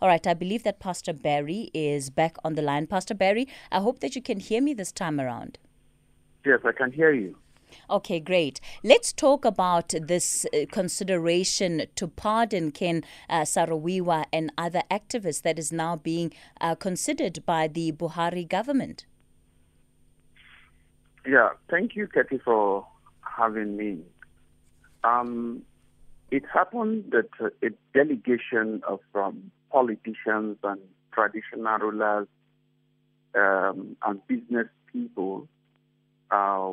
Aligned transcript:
All 0.00 0.06
right, 0.08 0.24
I 0.28 0.34
believe 0.34 0.62
that 0.62 0.78
Pastor 0.78 1.12
Barry 1.12 1.72
is 1.74 2.08
back 2.08 2.36
on 2.44 2.54
the 2.54 2.62
line. 2.62 2.86
Pastor 2.86 3.14
Barry, 3.14 3.48
I 3.72 3.80
hope 3.80 3.98
that 3.98 4.14
you 4.14 4.22
can 4.22 4.38
hear 4.38 4.62
me 4.62 4.72
this 4.72 4.92
time 4.92 5.18
around. 5.18 5.58
Yes, 6.46 6.60
I 6.64 6.70
can 6.70 6.92
hear 6.92 7.12
you. 7.12 7.36
Okay, 7.90 8.20
great. 8.20 8.60
Let's 8.84 9.12
talk 9.12 9.44
about 9.44 9.88
this 10.00 10.46
uh, 10.54 10.66
consideration 10.70 11.82
to 11.96 12.06
pardon 12.06 12.70
Ken 12.70 13.02
uh, 13.28 13.44
Saro-Wiwa 13.44 14.26
and 14.32 14.52
other 14.56 14.82
activists 14.88 15.42
that 15.42 15.58
is 15.58 15.72
now 15.72 15.96
being 15.96 16.32
uh, 16.60 16.76
considered 16.76 17.44
by 17.44 17.66
the 17.66 17.90
Buhari 17.90 18.48
government. 18.48 19.04
Yeah, 21.26 21.50
thank 21.68 21.96
you, 21.96 22.06
Katie, 22.06 22.38
for 22.44 22.86
having 23.22 23.76
me. 23.76 23.98
Um, 25.02 25.62
it 26.30 26.44
happened 26.54 27.10
that 27.10 27.52
a 27.64 27.70
delegation 27.92 28.80
um, 29.14 29.50
politicians 29.70 30.56
and 30.62 30.80
traditional 31.12 31.78
rulers 31.78 32.28
um, 33.34 33.96
and 34.04 34.26
business 34.26 34.66
people 34.92 35.48
uh, 36.30 36.72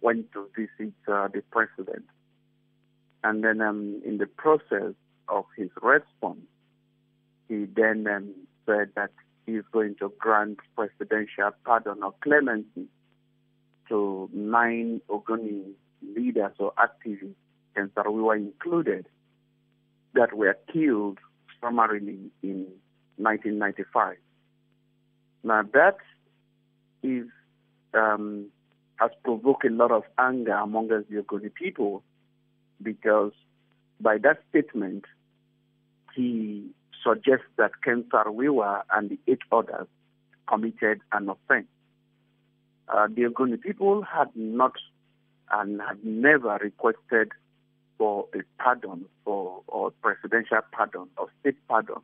went 0.00 0.32
to 0.32 0.48
visit 0.56 0.94
uh, 1.08 1.28
the 1.28 1.42
president. 1.50 2.04
And 3.22 3.42
then 3.42 3.60
um, 3.60 4.02
in 4.04 4.18
the 4.18 4.26
process 4.26 4.94
of 5.28 5.44
his 5.56 5.70
response, 5.80 6.40
he 7.48 7.66
then 7.74 8.06
um, 8.06 8.34
said 8.66 8.90
that 8.96 9.10
he's 9.46 9.62
going 9.72 9.96
to 10.00 10.12
grant 10.18 10.58
presidential 10.74 11.50
pardon 11.64 12.02
or 12.02 12.14
clemency 12.22 12.86
to 13.88 14.28
nine 14.32 15.00
Ogoni 15.08 15.72
leaders 16.16 16.52
or 16.58 16.72
activists, 16.78 17.34
and 17.76 17.90
that 17.96 18.12
we 18.12 18.22
were 18.22 18.36
included, 18.36 19.06
that 20.14 20.32
were 20.34 20.56
killed 20.72 21.18
summarily 21.60 22.30
in 22.42 22.66
1995. 23.16 24.16
Now 25.42 25.62
that 25.74 25.96
is 27.02 27.26
um, 27.92 28.46
has 28.96 29.10
provoked 29.22 29.64
a 29.64 29.70
lot 29.70 29.90
of 29.90 30.04
anger 30.18 30.54
among 30.54 30.92
us, 30.92 31.04
the 31.10 31.22
Ogoni 31.22 31.52
people, 31.52 32.02
because 32.82 33.32
by 34.00 34.18
that 34.18 34.38
statement, 34.50 35.04
he 36.14 36.70
suggests 37.02 37.46
that 37.56 37.72
Ken 37.82 38.04
Saro-Wiwa 38.10 38.82
and 38.92 39.10
the 39.10 39.18
eight 39.26 39.40
others 39.52 39.86
committed 40.48 41.00
an 41.12 41.28
offense. 41.28 41.66
Uh, 42.88 43.08
the 43.08 43.22
Ogoni 43.22 43.60
people 43.60 44.02
had 44.02 44.28
not 44.34 44.72
and 45.50 45.80
had 45.80 46.04
never 46.04 46.58
requested 46.60 47.32
for 47.98 48.26
a 48.34 48.38
pardon 48.62 49.04
for 49.24 49.62
or 49.68 49.90
presidential 50.02 50.58
pardon 50.72 51.08
or 51.16 51.28
state 51.40 51.56
pardon 51.68 51.96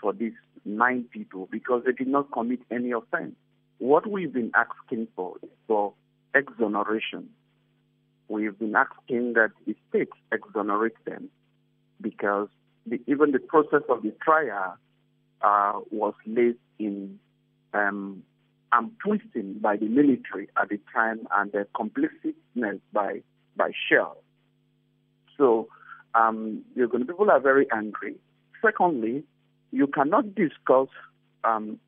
for 0.00 0.12
these 0.12 0.32
nine 0.64 1.04
people 1.10 1.48
because 1.50 1.82
they 1.84 1.92
did 1.92 2.08
not 2.08 2.30
commit 2.32 2.60
any 2.70 2.92
offense. 2.92 3.34
What 3.78 4.10
we've 4.10 4.32
been 4.32 4.52
asking 4.54 5.08
for 5.14 5.36
is 5.42 5.50
for 5.66 5.92
exoneration. 6.34 7.28
We've 8.28 8.58
been 8.58 8.74
asking 8.74 9.34
that 9.34 9.50
the 9.66 9.76
state 9.88 10.08
exonerate 10.32 10.96
them 11.04 11.28
because 12.00 12.48
the, 12.86 13.00
even 13.06 13.32
the 13.32 13.38
process 13.38 13.82
of 13.88 14.02
the 14.02 14.12
trial 14.22 14.76
uh, 15.42 15.80
was 15.90 16.14
laid 16.26 16.56
in 16.78 17.18
um, 17.72 18.22
and 18.72 18.90
twisting 19.02 19.58
by 19.60 19.76
the 19.76 19.86
military 19.86 20.48
at 20.60 20.68
the 20.68 20.80
time 20.92 21.26
and 21.36 21.52
the 21.52 21.66
complicitness 21.74 22.80
by 22.92 23.22
by 23.56 23.70
Shell. 23.88 24.16
So 25.38 25.68
um, 26.14 26.62
the 26.74 26.82
Ogoni 26.82 27.06
people 27.06 27.30
are 27.30 27.40
very 27.40 27.66
angry. 27.72 28.16
Secondly, 28.62 29.24
you 29.72 29.86
cannot 29.86 30.34
discuss 30.34 30.88
um, 31.44 31.78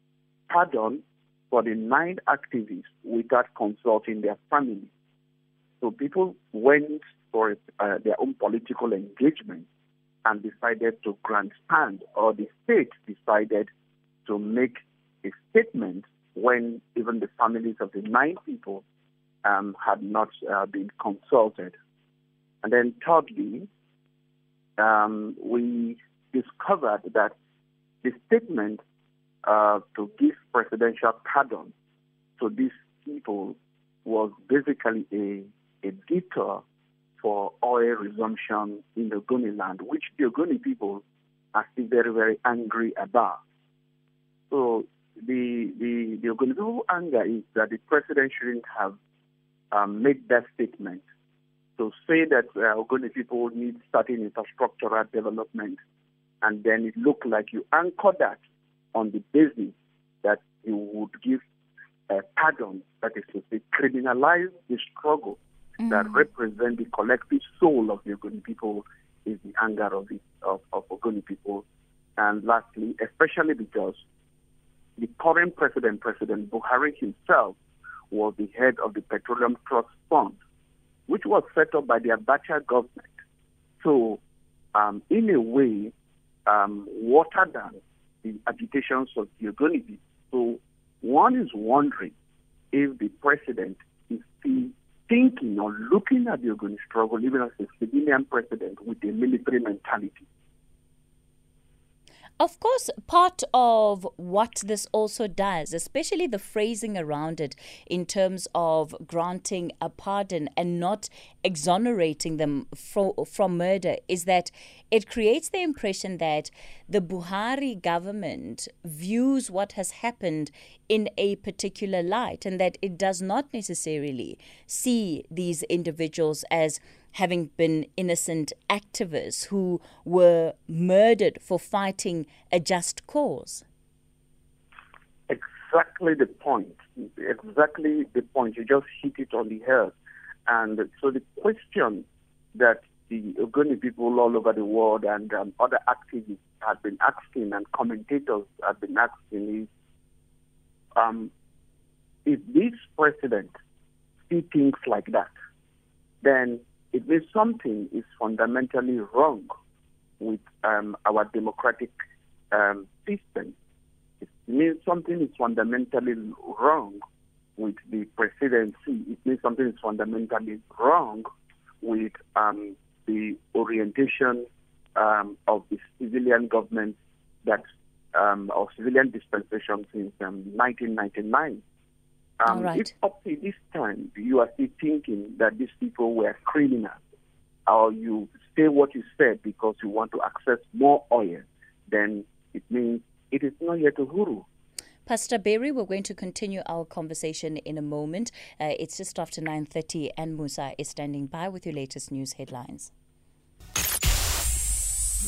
pardon 0.49 1.03
for 1.51 1.63
the 1.63 1.75
nine 1.75 2.19
activists 2.29 2.85
without 3.05 3.47
consulting 3.57 4.21
their 4.21 4.37
family. 4.51 4.89
So 5.81 5.91
people 5.91 6.35
went 6.53 7.03
for 7.33 7.57
uh, 7.81 7.99
their 8.05 8.21
own 8.21 8.35
political 8.35 8.93
engagement 8.93 9.67
and 10.25 10.43
decided 10.43 11.03
to 11.05 11.17
grandstand, 11.23 12.03
or 12.15 12.35
the 12.35 12.49
state 12.65 12.91
decided 13.07 13.69
to 14.27 14.39
make 14.39 14.77
a 15.25 15.31
statement 15.51 16.05
when 16.35 16.81
even 16.97 17.21
the 17.21 17.29
families 17.39 17.77
of 17.81 17.93
the 17.93 18.03
nine 18.03 18.37
people 18.45 18.85
um, 19.45 19.77
had 19.85 20.03
not 20.03 20.29
uh, 20.53 20.67
been 20.67 20.91
consulted. 21.01 21.75
And 22.63 22.73
then 22.73 22.95
thirdly, 23.05 23.69
um, 24.79 25.37
we 25.43 25.97
discovered 26.33 27.03
that 27.15 27.33
the 28.03 28.13
statement 28.27 28.81
uh, 29.45 29.81
to 29.97 30.11
give 30.19 30.35
presidential 30.53 31.13
pardon 31.25 31.73
to 32.41 32.49
these 32.49 32.73
people 33.05 33.57
was 34.05 34.31
basically 34.49 35.07
a, 35.13 35.43
a 35.87 35.93
detour 36.09 36.63
for 37.21 37.53
oil 37.65 37.97
resumption 37.97 38.83
in 38.97 39.09
the 39.09 39.17
Ogoni 39.17 39.57
land, 39.57 39.81
which 39.83 40.05
the 40.19 40.25
Ogoni 40.25 40.61
people 40.63 41.03
are 41.55 41.67
still 41.73 41.87
very, 41.87 42.13
very 42.13 42.39
angry 42.45 42.93
about. 42.97 43.41
So 44.51 44.85
the 45.17 45.73
the 45.79 46.19
the 46.23 46.29
Ogoni 46.29 46.81
anger 46.89 47.25
is 47.25 47.43
that 47.55 47.71
the 47.71 47.79
president 47.89 48.33
shouldn't 48.39 48.65
have 48.79 48.95
um, 49.73 50.03
made 50.03 50.29
that 50.29 50.45
statement 50.55 51.03
to 51.79 51.93
say 52.07 52.25
that 52.27 52.45
uh, 52.57 52.77
Ogoni 52.77 53.13
people 53.13 53.49
need 53.51 53.77
certain 53.93 54.31
infrastructural 54.31 55.11
development, 55.11 55.79
and 56.43 56.63
then 56.65 56.85
it 56.85 56.97
looked 56.97 57.27
like 57.27 57.53
you 57.53 57.65
anchor 57.73 58.13
that 58.19 58.39
on 58.95 59.11
the 59.13 59.23
basis 59.33 59.73
that 60.23 60.41
you 60.65 60.77
would 60.77 61.11
give 61.23 61.41
a 62.11 62.21
pardon, 62.37 62.83
that 63.03 63.13
is 63.17 63.25
to 63.33 63.43
say, 63.51 63.61
criminalize 63.79 64.51
the 64.69 64.79
struggle 64.91 65.39
mm. 65.81 65.91
that 65.91 66.11
represent 66.11 66.79
the 66.79 66.87
collective 66.87 67.41
soul 67.61 67.91
of 67.91 68.01
the 68.05 68.13
Ogoni 68.13 68.43
people 68.43 68.85
is 69.25 69.39
the 69.45 69.53
anger 69.63 69.95
of 69.95 70.09
the 70.09 70.19
of, 70.43 70.61
of 70.73 70.89
Ogoni 70.89 71.25
people. 71.25 71.65
And 72.17 72.43
lastly, 72.45 72.97
especially 73.01 73.55
because 73.55 73.95
the 74.97 75.09
current 75.21 75.55
president, 75.55 76.01
President 76.01 76.51
Buhari 76.51 76.97
himself, 76.99 77.55
was 78.11 78.35
the 78.37 78.49
head 78.59 78.77
of 78.85 78.95
the 78.95 79.03
Petroleum 79.03 79.57
Trust 79.69 79.89
Fund, 80.11 80.35
which 81.09 81.23
was 81.25 81.43
set 81.55 81.75
up 81.75 81.87
by 81.87 81.99
the 81.99 82.11
Abacha 82.11 82.65
government. 82.65 83.09
So, 83.83 84.21
um, 84.75 85.03
in 85.11 85.29
a 85.31 85.41
way, 85.41 85.91
um, 86.47 86.87
watered 86.93 87.55
down 87.55 87.75
the 88.23 88.35
agitations 88.47 89.09
of 89.17 89.29
the 89.41 89.49
Ogoni 89.49 89.99
So, 90.31 90.61
one 91.01 91.37
is 91.37 91.49
wondering 91.55 92.13
if 92.73 92.99
the 92.99 93.09
president 93.09 93.79
is 94.11 94.21
still 94.39 94.69
thinking 95.09 95.59
or 95.59 95.73
looking 95.91 96.27
at 96.29 96.43
the 96.43 96.49
Ogoni 96.49 96.77
struggle, 96.87 97.19
even 97.25 97.43
as 97.43 97.51
a 97.59 97.67
civilian 97.79 98.27
president, 98.27 98.87
with 98.87 99.03
a 99.03 99.07
military 99.07 99.61
mentality. 99.61 100.27
Of 102.41 102.61
course, 102.61 102.89
part 103.09 103.43
of 103.53 104.07
what 104.17 104.63
this 104.65 104.87
also 104.93 105.27
does, 105.27 105.73
especially 105.73 106.29
the 106.29 106.39
phrasing 106.39 106.97
around 106.97 107.41
it 107.41 107.57
in 107.91 108.07
terms 108.07 108.47
of 108.55 108.95
granting 109.09 109.73
a 109.81 109.89
pardon 109.89 110.49
and 110.57 110.79
not 110.79 111.09
exonerating 111.43 112.37
them 112.37 112.69
from, 112.77 113.13
from 113.27 113.57
murder, 113.57 113.97
is 114.07 114.25
that 114.27 114.53
it 114.89 115.11
creates 115.11 115.49
the 115.49 115.63
impression 115.63 116.19
that 116.19 116.53
the 116.89 117.01
Buhari 117.01 117.75
government 117.75 118.69
views 118.85 119.51
what 119.51 119.73
has 119.73 119.91
happened 119.91 120.53
in 120.89 121.11
a 121.19 121.35
particular 121.37 122.05
light 122.05 122.47
and 122.47 122.61
that 122.61 122.79
it 122.81 122.97
does 122.97 123.21
not 123.21 123.53
necessarily 123.53 124.39
see 124.65 125.25
these 125.29 125.65
individuals 125.65 126.45
as 126.53 126.79
having 127.19 127.47
been 127.57 127.85
innocent 127.97 128.53
activists 128.71 129.47
who 129.47 129.81
were 130.05 130.53
murdered 130.69 131.37
for 131.43 131.59
fighting 131.59 132.25
a 132.53 132.61
just 132.61 133.05
cause. 133.09 133.65
Exactly 135.29 136.15
the 136.15 136.27
point. 136.27 136.77
Exactly 137.19 138.05
the 138.13 138.23
point. 138.23 138.57
You 138.57 138.65
just 138.65 138.87
hit 139.03 139.15
it 139.19 139.35
on 139.35 139.49
the 139.49 139.59
head. 139.67 139.91
And 140.47 140.79
so 141.01 141.11
the 141.11 141.21
question 141.41 142.05
that 142.55 142.83
the 143.09 143.35
Ogoni 143.41 143.81
people 143.81 144.21
all 144.21 144.37
over 144.37 144.53
the 144.53 144.65
world 144.65 145.05
and 145.05 145.35
um, 145.35 145.53
other 145.59 145.81
activists 145.89 146.37
have 146.61 146.81
been 146.85 146.99
asking 147.01 147.53
and 147.53 147.71
commentators 147.73 148.45
have 148.65 148.81
been 148.81 148.97
asking 148.97 149.63
is 149.63 149.69
um, 150.95 151.33
if 152.25 152.39
this 152.55 152.75
president 152.97 153.51
see 154.31 154.45
things 154.53 154.77
like 154.87 155.07
that, 155.07 155.31
then 156.23 156.61
it 156.99 157.09
means 157.09 157.23
something 157.33 157.89
is 157.93 158.03
fundamentally 158.19 158.99
wrong 159.15 159.45
with 160.19 160.41
um, 160.65 160.97
our 161.07 161.27
democratic 161.27 161.93
um, 162.51 162.89
system. 163.07 163.55
It 164.21 164.29
means 164.49 164.79
something 164.85 165.21
is 165.21 165.29
fundamentally 165.39 166.15
wrong 166.61 166.99
with 167.57 167.77
the 167.89 168.05
presidency. 168.17 169.05
It 169.13 169.19
means 169.25 169.39
something 169.43 169.67
is 169.67 169.77
fundamentally 169.81 170.59
wrong 170.77 171.23
with 171.83 172.15
um, 172.35 172.75
the 173.07 173.37
orientation 173.55 174.45
um, 174.97 175.37
of 175.47 175.63
the 175.71 175.79
civilian 176.01 176.49
government 176.49 176.97
that 177.45 177.63
um, 178.19 178.51
or 178.53 178.67
civilian 178.77 179.11
dispensation 179.11 179.87
since 179.93 180.13
um, 180.21 180.43
1999. 180.57 181.63
Um, 182.47 182.63
right. 182.63 182.81
If 182.81 182.93
up 183.03 183.23
to 183.25 183.37
this 183.43 183.55
time 183.73 184.13
you 184.17 184.41
are 184.41 184.51
still 184.55 184.69
thinking 184.81 185.33
that 185.39 185.59
these 185.59 185.71
people 185.81 186.15
were 186.15 186.37
criminals, 186.45 186.93
or 187.67 187.93
you 187.93 188.29
say 188.57 188.69
what 188.69 188.95
you 188.95 189.03
said 189.17 189.43
because 189.43 189.75
you 189.83 189.89
want 189.89 190.13
to 190.13 190.23
access 190.23 190.59
more 190.73 191.05
oil, 191.13 191.41
then 191.91 192.25
it 192.55 192.63
means 192.71 193.01
it 193.31 193.43
is 193.43 193.53
not 193.61 193.75
yet 193.75 193.97
Uhuru. 193.97 194.45
Pastor 195.07 195.39
Barry, 195.39 195.73
we're 195.73 195.85
going 195.85 196.03
to 196.03 196.15
continue 196.15 196.61
our 196.67 196.85
conversation 196.85 197.57
in 197.57 197.79
a 197.79 197.83
moment. 197.83 198.31
Uh, 198.61 198.75
it's 198.79 198.99
just 198.99 199.19
after 199.19 199.41
9.30 199.41 200.11
and 200.19 200.37
Musa 200.37 200.73
is 200.77 200.91
standing 200.91 201.27
by 201.27 201.49
with 201.49 201.65
your 201.65 201.75
latest 201.75 202.13
news 202.13 202.35
headlines. 202.35 202.93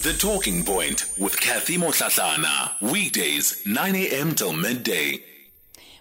The 0.02 0.12
Talking 0.18 0.64
Point 0.64 1.06
with 1.18 1.40
Kathy 1.40 1.76
Motlatlana. 1.76 2.72
Weekdays, 2.80 3.66
9 3.66 3.94
a.m. 3.96 4.34
till 4.34 4.52
midday. 4.52 5.24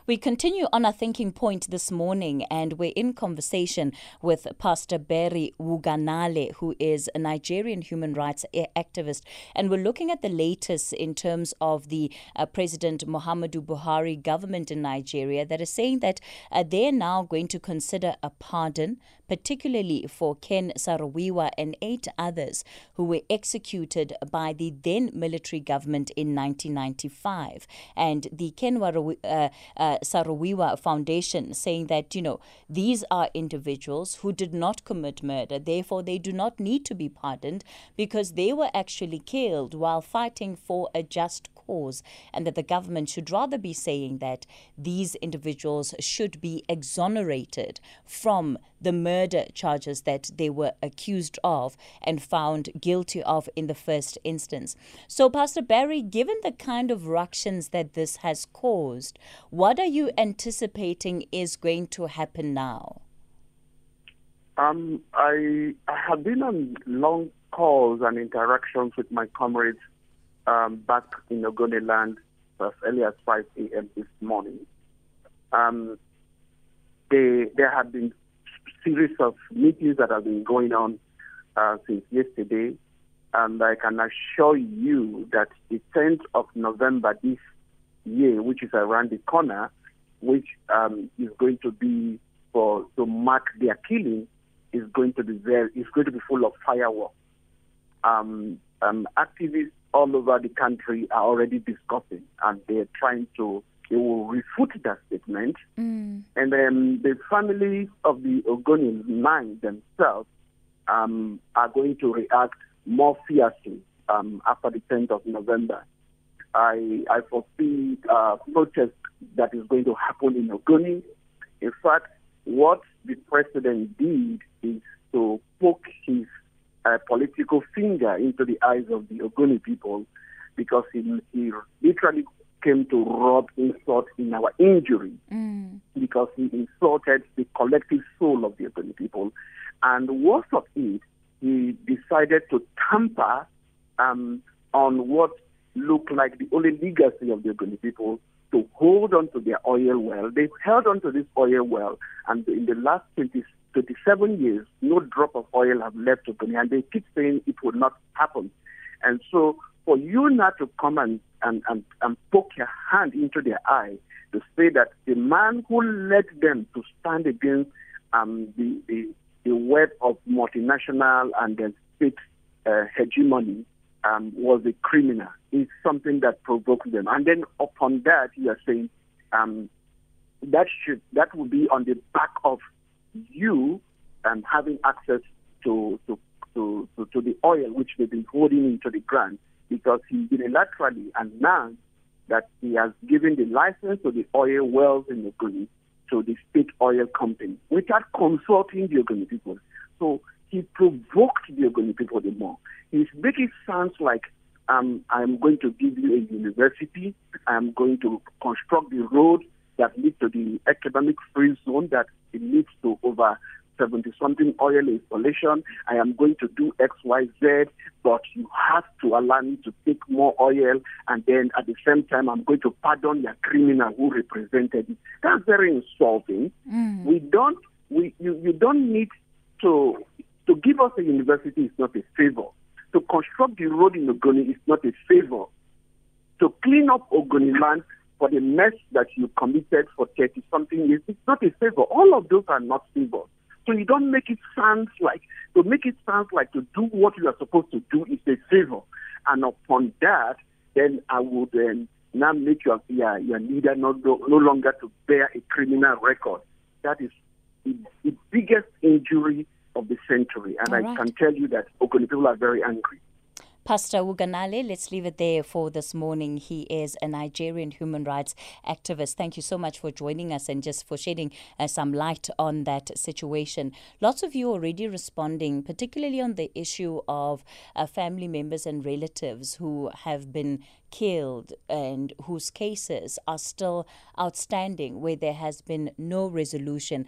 We 0.09 0.17
continue 0.17 0.65
on 0.73 0.85
our 0.85 0.91
thinking 0.91 1.31
point 1.31 1.69
this 1.69 1.91
morning, 1.91 2.43
and 2.45 2.79
we're 2.79 2.93
in 2.95 3.13
conversation 3.13 3.93
with 4.23 4.47
Pastor 4.57 4.97
Barry 4.97 5.53
Wuganaale, 5.61 6.53
who 6.55 6.75
is 6.79 7.11
a 7.13 7.19
Nigerian 7.19 7.83
human 7.83 8.15
rights 8.15 8.43
activist. 8.75 9.21
And 9.55 9.69
we're 9.69 9.83
looking 9.83 10.09
at 10.09 10.23
the 10.23 10.29
latest 10.29 10.93
in 10.93 11.13
terms 11.13 11.53
of 11.61 11.89
the 11.89 12.11
uh, 12.35 12.47
President 12.47 13.05
Muhammadu 13.05 13.63
Buhari 13.63 14.19
government 14.19 14.71
in 14.71 14.81
Nigeria 14.81 15.45
that 15.45 15.61
is 15.61 15.69
saying 15.69 15.99
that 15.99 16.19
uh, 16.51 16.63
they're 16.67 16.91
now 16.91 17.21
going 17.21 17.47
to 17.47 17.59
consider 17.59 18.15
a 18.23 18.31
pardon 18.31 18.97
particularly 19.29 20.05
for 20.09 20.35
Ken 20.35 20.73
Saro-Wiwa 20.75 21.51
and 21.57 21.77
eight 21.81 22.07
others 22.17 22.65
who 22.95 23.05
were 23.05 23.21
executed 23.29 24.13
by 24.29 24.51
the 24.51 24.73
then 24.83 25.11
military 25.13 25.59
government 25.61 26.09
in 26.17 26.35
1995. 26.35 27.67
And 27.95 28.27
the 28.33 28.51
Ken 28.51 28.81
uh, 28.81 29.49
uh, 29.77 29.97
Saro-Wiwa 30.03 30.79
Foundation 30.79 31.53
saying 31.53 31.87
that, 31.87 32.15
you 32.15 32.21
know, 32.21 32.39
these 32.69 33.03
are 33.09 33.29
individuals 33.33 34.15
who 34.15 34.31
did 34.31 34.53
not 34.53 34.83
commit 34.85 35.23
murder, 35.23 35.59
therefore 35.59 36.03
they 36.03 36.17
do 36.17 36.31
not 36.31 36.59
need 36.59 36.85
to 36.85 36.95
be 36.95 37.09
pardoned 37.09 37.63
because 37.97 38.33
they 38.33 38.53
were 38.53 38.69
actually 38.73 39.19
killed 39.19 39.73
while 39.73 40.01
fighting 40.01 40.55
for 40.55 40.89
a 40.93 41.03
just 41.03 41.53
cause, 41.55 42.01
and 42.33 42.45
that 42.47 42.55
the 42.55 42.63
government 42.63 43.09
should 43.09 43.29
rather 43.29 43.57
be 43.57 43.73
saying 43.73 44.17
that 44.19 44.45
these 44.77 45.15
individuals 45.15 45.93
should 45.99 46.41
be 46.41 46.63
exonerated 46.67 47.79
from 48.05 48.57
the 48.81 48.91
murder 48.91 49.45
charges 49.53 50.01
that 50.01 50.31
they 50.35 50.49
were 50.49 50.73
accused 50.81 51.39
of 51.43 51.77
and 52.01 52.21
found 52.21 52.69
guilty 52.79 53.21
of 53.23 53.49
in 53.55 53.67
the 53.67 53.75
first 53.75 54.17
instance. 54.23 54.75
So, 55.07 55.29
Pastor 55.29 55.61
Barry, 55.61 56.01
given 56.01 56.37
the 56.43 56.51
kind 56.51 56.91
of 56.91 57.07
ructions 57.07 57.69
that 57.69 57.93
this 57.93 58.17
has 58.17 58.45
caused, 58.45 59.19
what 59.49 59.79
are 59.79 59.85
you 59.85 60.11
anticipating 60.17 61.25
is 61.31 61.55
going 61.55 61.87
to 61.87 62.07
happen 62.07 62.53
now? 62.53 63.01
Um, 64.57 65.01
I, 65.13 65.73
I 65.87 65.97
have 66.09 66.23
been 66.23 66.43
on 66.43 66.75
long 66.85 67.29
calls 67.51 68.01
and 68.03 68.17
interactions 68.17 68.93
with 68.97 69.09
my 69.11 69.25
comrades 69.27 69.79
um, 70.47 70.77
back 70.77 71.05
in 71.29 71.43
Ogoniland 71.43 72.15
as 72.59 72.71
early 72.85 73.03
as 73.03 73.13
5 73.25 73.45
a.m. 73.57 73.89
this 73.95 74.05
morning. 74.21 74.59
Um, 75.53 75.97
they, 77.09 77.45
there 77.55 77.71
have 77.71 77.91
been 77.91 78.13
series 78.83 79.15
of 79.19 79.35
meetings 79.51 79.97
that 79.97 80.11
have 80.11 80.23
been 80.23 80.43
going 80.43 80.73
on 80.73 80.99
uh, 81.55 81.77
since 81.87 82.03
yesterday, 82.11 82.73
and 83.33 83.61
I 83.61 83.75
can 83.75 83.99
assure 83.99 84.57
you 84.57 85.27
that 85.31 85.49
the 85.69 85.81
10th 85.95 86.21
of 86.33 86.45
November 86.55 87.17
this 87.21 87.37
year, 88.05 88.41
which 88.41 88.63
is 88.63 88.69
around 88.73 89.11
the 89.11 89.17
corner, 89.19 89.71
which 90.21 90.47
um, 90.69 91.09
is 91.19 91.29
going 91.37 91.59
to 91.63 91.71
be 91.71 92.19
for 92.51 92.85
to 92.95 93.05
mark 93.05 93.45
their 93.59 93.75
killing, 93.87 94.27
is 94.73 94.83
going 94.93 95.13
to 95.13 95.23
be 95.23 95.33
very, 95.33 95.69
is 95.75 95.85
going 95.93 96.05
to 96.05 96.11
be 96.11 96.19
full 96.27 96.45
of 96.45 96.53
fireworks. 96.65 97.13
Um, 98.03 98.59
um, 98.81 99.07
activists 99.17 99.71
all 99.93 100.15
over 100.15 100.39
the 100.39 100.49
country 100.49 101.07
are 101.11 101.23
already 101.23 101.59
discussing 101.59 102.23
and 102.43 102.61
they're 102.67 102.87
trying 102.97 103.27
to 103.37 103.63
they 103.89 103.95
will 103.95 104.27
refute 104.27 104.71
that 104.83 104.99
statement. 105.07 105.55
Mm. 105.77 106.23
And 106.35 106.53
then 106.53 106.99
the 107.03 107.17
families 107.29 107.89
of 108.03 108.23
the 108.23 108.43
Ogoni 108.47 109.05
nine 109.07 109.59
themselves 109.61 110.27
um, 110.87 111.39
are 111.55 111.69
going 111.69 111.97
to 111.97 112.13
react 112.13 112.55
more 112.85 113.17
fiercely 113.27 113.79
um, 114.07 114.41
after 114.47 114.69
the 114.69 114.81
10th 114.89 115.11
of 115.11 115.25
November. 115.25 115.85
I, 116.53 117.03
I 117.09 117.19
foresee 117.29 117.97
uh, 118.09 118.37
protest 118.51 118.93
that 119.35 119.53
is 119.53 119.65
going 119.67 119.85
to 119.85 119.95
happen 119.95 120.35
in 120.35 120.49
Ogoni. 120.49 121.03
In 121.61 121.71
fact, 121.83 122.07
what 122.45 122.81
the 123.05 123.15
president 123.15 123.97
did 123.97 124.39
is 124.63 124.81
to 125.13 125.39
poke 125.59 125.85
his 126.05 126.25
a 126.85 126.97
political 127.07 127.61
finger 127.75 128.15
into 128.15 128.45
the 128.45 128.57
eyes 128.65 128.85
of 128.89 129.07
the 129.09 129.15
Ogoni 129.19 129.61
people 129.61 130.05
because 130.55 130.85
he, 130.93 131.21
he 131.33 131.51
literally 131.81 132.23
came 132.63 132.85
to 132.85 133.03
rub 133.05 133.47
insult 133.57 134.05
in 134.17 134.33
our 134.33 134.51
injury 134.59 135.13
mm. 135.31 135.79
because 135.97 136.27
he 136.35 136.49
insulted 136.53 137.23
the 137.35 137.45
collective 137.55 138.01
soul 138.17 138.45
of 138.45 138.57
the 138.57 138.65
Ogoni 138.65 138.95
people. 138.95 139.31
And 139.83 140.23
worse 140.23 140.47
of 140.53 140.63
it, 140.75 141.01
he 141.41 141.77
decided 141.87 142.43
to 142.49 142.61
tamper 142.91 143.47
um, 143.97 144.41
on 144.73 145.07
what 145.07 145.31
looked 145.75 146.11
like 146.11 146.37
the 146.37 146.47
only 146.51 146.71
legacy 146.71 147.31
of 147.31 147.43
the 147.43 147.49
Ogoni 147.49 147.81
people 147.81 148.19
to 148.51 148.67
hold 148.73 149.13
on 149.13 149.29
to 149.29 149.39
their 149.39 149.59
oil 149.67 149.99
well. 149.99 150.31
They 150.31 150.49
held 150.63 150.87
on 150.87 151.01
to 151.01 151.11
this 151.11 151.25
oil 151.37 151.63
well, 151.63 151.99
and 152.27 152.47
in 152.47 152.65
the 152.65 152.75
last 152.75 153.05
20, 153.15 153.43
27 153.73 154.41
years, 154.41 154.67
no 154.81 154.99
drop 154.99 155.35
of 155.35 155.45
oil 155.53 155.81
have 155.81 155.95
left 155.95 156.27
Ogoni, 156.27 156.59
and 156.59 156.69
they 156.69 156.81
keep 156.91 157.05
saying 157.15 157.41
it 157.45 157.55
would 157.63 157.75
not 157.75 157.93
happen. 158.13 158.49
And 159.03 159.21
so, 159.31 159.57
for 159.85 159.97
you 159.97 160.29
not 160.29 160.57
to 160.57 160.69
come 160.79 160.97
and, 160.97 161.19
and, 161.43 161.61
and, 161.69 161.83
and 162.01 162.17
poke 162.31 162.51
your 162.57 162.69
hand 162.91 163.13
into 163.13 163.41
their 163.41 163.59
eye 163.65 163.97
to 164.31 164.39
say 164.55 164.69
that 164.69 164.89
the 165.05 165.15
man 165.15 165.65
who 165.67 165.81
led 165.81 166.25
them 166.41 166.67
to 166.75 166.83
stand 166.99 167.25
against 167.25 167.71
um, 168.13 168.47
the, 168.57 168.79
the, 168.87 169.09
the 169.43 169.55
web 169.55 169.89
of 170.01 170.17
multinational 170.29 171.29
and 171.39 171.57
then 171.57 171.73
state 171.95 172.15
uh, 172.65 172.83
hegemony 172.95 173.65
um, 174.03 174.31
was 174.35 174.61
a 174.65 174.73
criminal 174.81 175.27
is 175.51 175.67
something 175.83 176.19
that 176.21 176.41
provoked 176.43 176.91
them. 176.91 177.07
And 177.07 177.25
then 177.25 177.43
upon 177.59 178.03
that, 178.03 178.29
you 178.35 178.49
are 178.49 178.59
saying 178.65 178.89
um, 179.33 179.69
that 180.43 180.67
should 180.85 181.01
that 181.13 181.35
will 181.35 181.45
be 181.45 181.67
on 181.69 181.83
the 181.83 181.95
back 182.13 182.29
of 182.43 182.59
you 183.13 183.81
um, 184.25 184.43
having 184.49 184.79
access 184.85 185.21
to, 185.63 185.99
to, 186.07 186.17
to, 186.53 186.87
to, 186.95 187.05
to 187.13 187.21
the 187.21 187.35
oil 187.43 187.71
which 187.71 187.91
they've 187.97 188.09
been 188.09 188.25
holding 188.31 188.65
into 188.65 188.89
the 188.89 188.99
ground 189.01 189.39
because 189.69 189.99
he 190.09 190.27
unilaterally 190.27 191.11
announced 191.15 191.77
that 192.27 192.49
he 192.61 192.75
has 192.75 192.91
given 193.07 193.35
the 193.35 193.45
license 193.45 194.01
to 194.03 194.11
the 194.11 194.25
oil 194.35 194.63
wells 194.67 195.05
in 195.09 195.23
the 195.23 195.31
Ogoni 195.31 195.67
to 196.11 196.23
the 196.23 196.35
state 196.49 196.69
oil 196.81 197.05
company 197.07 197.55
without 197.69 198.03
consulting 198.15 198.87
the 198.87 199.03
Ogoni 199.03 199.27
people. 199.27 199.57
So 199.99 200.21
he 200.49 200.61
provoked 200.73 201.47
the 201.49 201.67
Ogoni 201.67 201.95
people 201.95 202.21
the 202.21 202.31
more. 202.31 202.57
He's 202.91 203.07
making 203.15 203.45
it 203.45 203.51
sound 203.67 203.91
like 203.99 204.23
um, 204.67 205.03
I'm 205.09 205.37
going 205.39 205.57
to 205.59 205.71
give 205.71 205.97
you 205.97 206.15
a 206.15 206.33
university. 206.33 207.13
I'm 207.47 207.71
going 207.71 207.99
to 208.01 208.21
construct 208.41 208.91
the 208.91 209.07
road 209.11 209.43
that 209.77 209.97
leads 209.97 210.19
to 210.19 210.29
the 210.29 210.59
economic 210.69 211.15
free 211.33 211.57
zone 211.65 211.89
that 211.91 212.07
it 212.33 212.41
leads 212.41 212.67
to 212.83 212.97
over 213.03 213.39
70 213.79 214.11
something 214.21 214.53
oil 214.61 214.87
installation. 214.87 215.63
I 215.87 215.95
am 215.95 216.13
going 216.13 216.35
to 216.41 216.47
do 216.49 216.73
X, 216.79 216.95
Y, 217.03 217.25
Z, 217.39 217.71
but 218.03 218.21
you 218.35 218.47
have 218.69 218.83
to 219.01 219.15
allow 219.15 219.41
me 219.41 219.57
to 219.63 219.73
take 219.85 220.07
more 220.09 220.35
oil. 220.39 220.81
And 221.07 221.23
then 221.25 221.49
at 221.57 221.65
the 221.65 221.75
same 221.87 222.03
time, 222.03 222.29
I'm 222.29 222.43
going 222.43 222.59
to 222.61 222.75
pardon 222.83 223.23
your 223.23 223.35
criminal 223.41 223.93
who 223.95 224.13
represented 224.13 224.89
it. 224.89 224.97
That's 225.23 225.43
very 225.45 225.73
insulting. 225.75 226.51
Mm. 226.71 227.05
We 227.05 227.19
don't, 227.19 227.57
we, 227.89 228.13
you, 228.19 228.39
you 228.43 228.53
don't 228.53 228.91
need 228.91 229.09
to, 229.61 230.03
to 230.47 230.55
give 230.57 230.79
us 230.79 230.91
a 230.97 231.01
university 231.01 231.63
is 231.63 231.71
not 231.77 231.95
a 231.95 232.03
favor. 232.15 232.45
To 232.93 233.01
construct 233.01 233.57
the 233.57 233.67
road 233.67 233.95
in 233.95 234.07
Ogoni 234.07 234.49
is 234.49 234.57
not 234.67 234.83
a 234.83 234.91
favor. 235.07 235.45
To 236.39 236.53
clean 236.63 236.89
up 236.89 237.09
Ogoni 237.11 237.59
land 237.59 237.83
for 238.17 238.29
the 238.29 238.39
mess 238.39 238.73
that 238.91 239.07
you 239.15 239.29
committed 239.37 239.87
for 239.95 240.07
30 240.17 240.43
something 240.51 240.87
years, 240.87 241.01
it's 241.07 241.17
not 241.27 241.41
a 241.43 241.51
favor. 241.59 241.83
All 241.83 242.13
of 242.17 242.27
those 242.29 242.43
are 242.47 242.59
not 242.59 242.85
favors. 242.93 243.27
So 243.69 243.73
you 243.73 243.85
don't 243.85 244.09
make 244.09 244.31
it 244.31 244.39
sound 244.55 244.87
like, 244.99 245.21
to 245.53 245.61
make 245.61 245.85
it 245.85 245.93
sound 246.03 246.29
like 246.31 246.51
to 246.53 246.65
do 246.75 246.85
what 246.85 247.15
you 247.19 247.27
are 247.27 247.35
supposed 247.37 247.69
to 247.69 247.83
do 247.91 248.03
is 248.05 248.17
a 248.25 248.35
favor. 248.49 248.79
And 249.27 249.43
upon 249.43 249.93
that, 250.01 250.37
then 250.73 251.03
I 251.07 251.19
would 251.19 251.51
then 251.51 251.87
now 252.15 252.31
make 252.31 252.65
your, 252.65 252.81
your, 252.87 253.19
your 253.19 253.39
leader 253.39 253.75
no, 253.75 253.91
no 253.91 254.37
longer 254.37 254.73
to 254.81 254.91
bear 255.05 255.29
a 255.35 255.39
criminal 255.49 255.97
record. 256.01 256.41
That 256.81 256.99
is 256.99 257.11
the, 257.63 257.75
the 258.03 258.15
biggest 258.31 258.69
injury 258.81 259.45
of 259.75 259.87
the 259.87 259.97
century. 260.07 260.55
And 260.59 260.69
All 260.69 260.75
I 260.75 260.79
right. 260.79 260.97
can 260.97 261.11
tell 261.13 261.35
you 261.35 261.47
that 261.49 261.67
Ogoni 261.79 262.09
people 262.09 262.25
are 262.25 262.35
very 262.35 262.63
angry. 262.63 262.99
Pastor 263.69 263.99
Uganale, 263.99 264.67
let's 264.67 264.91
leave 264.91 265.05
it 265.05 265.19
there 265.19 265.43
for 265.43 265.69
this 265.69 265.93
morning. 265.93 266.37
He 266.37 266.63
is 266.63 266.97
a 267.03 267.07
Nigerian 267.07 267.69
human 267.69 268.03
rights 268.03 268.33
activist. 268.67 269.13
Thank 269.13 269.37
you 269.37 269.43
so 269.43 269.59
much 269.59 269.77
for 269.77 269.91
joining 269.91 270.33
us 270.33 270.49
and 270.49 270.63
just 270.63 270.87
for 270.87 270.97
shedding 270.97 271.31
uh, 271.59 271.67
some 271.67 271.93
light 271.93 272.31
on 272.39 272.63
that 272.63 272.97
situation. 272.97 273.71
Lots 274.01 274.23
of 274.23 274.33
you 274.33 274.49
already 274.49 274.87
responding, 274.87 275.61
particularly 275.61 276.19
on 276.19 276.33
the 276.33 276.49
issue 276.55 277.01
of 277.07 277.43
uh, 277.75 277.85
family 277.85 278.27
members 278.27 278.65
and 278.65 278.83
relatives 278.83 279.57
who 279.57 279.91
have 280.03 280.33
been 280.33 280.63
killed 280.89 281.53
and 281.69 282.13
whose 282.23 282.49
cases 282.49 283.19
are 283.27 283.37
still 283.37 283.87
outstanding, 284.19 284.99
where 284.99 285.15
there 285.15 285.33
has 285.33 285.61
been 285.61 285.91
no 285.95 286.25
resolution. 286.25 287.05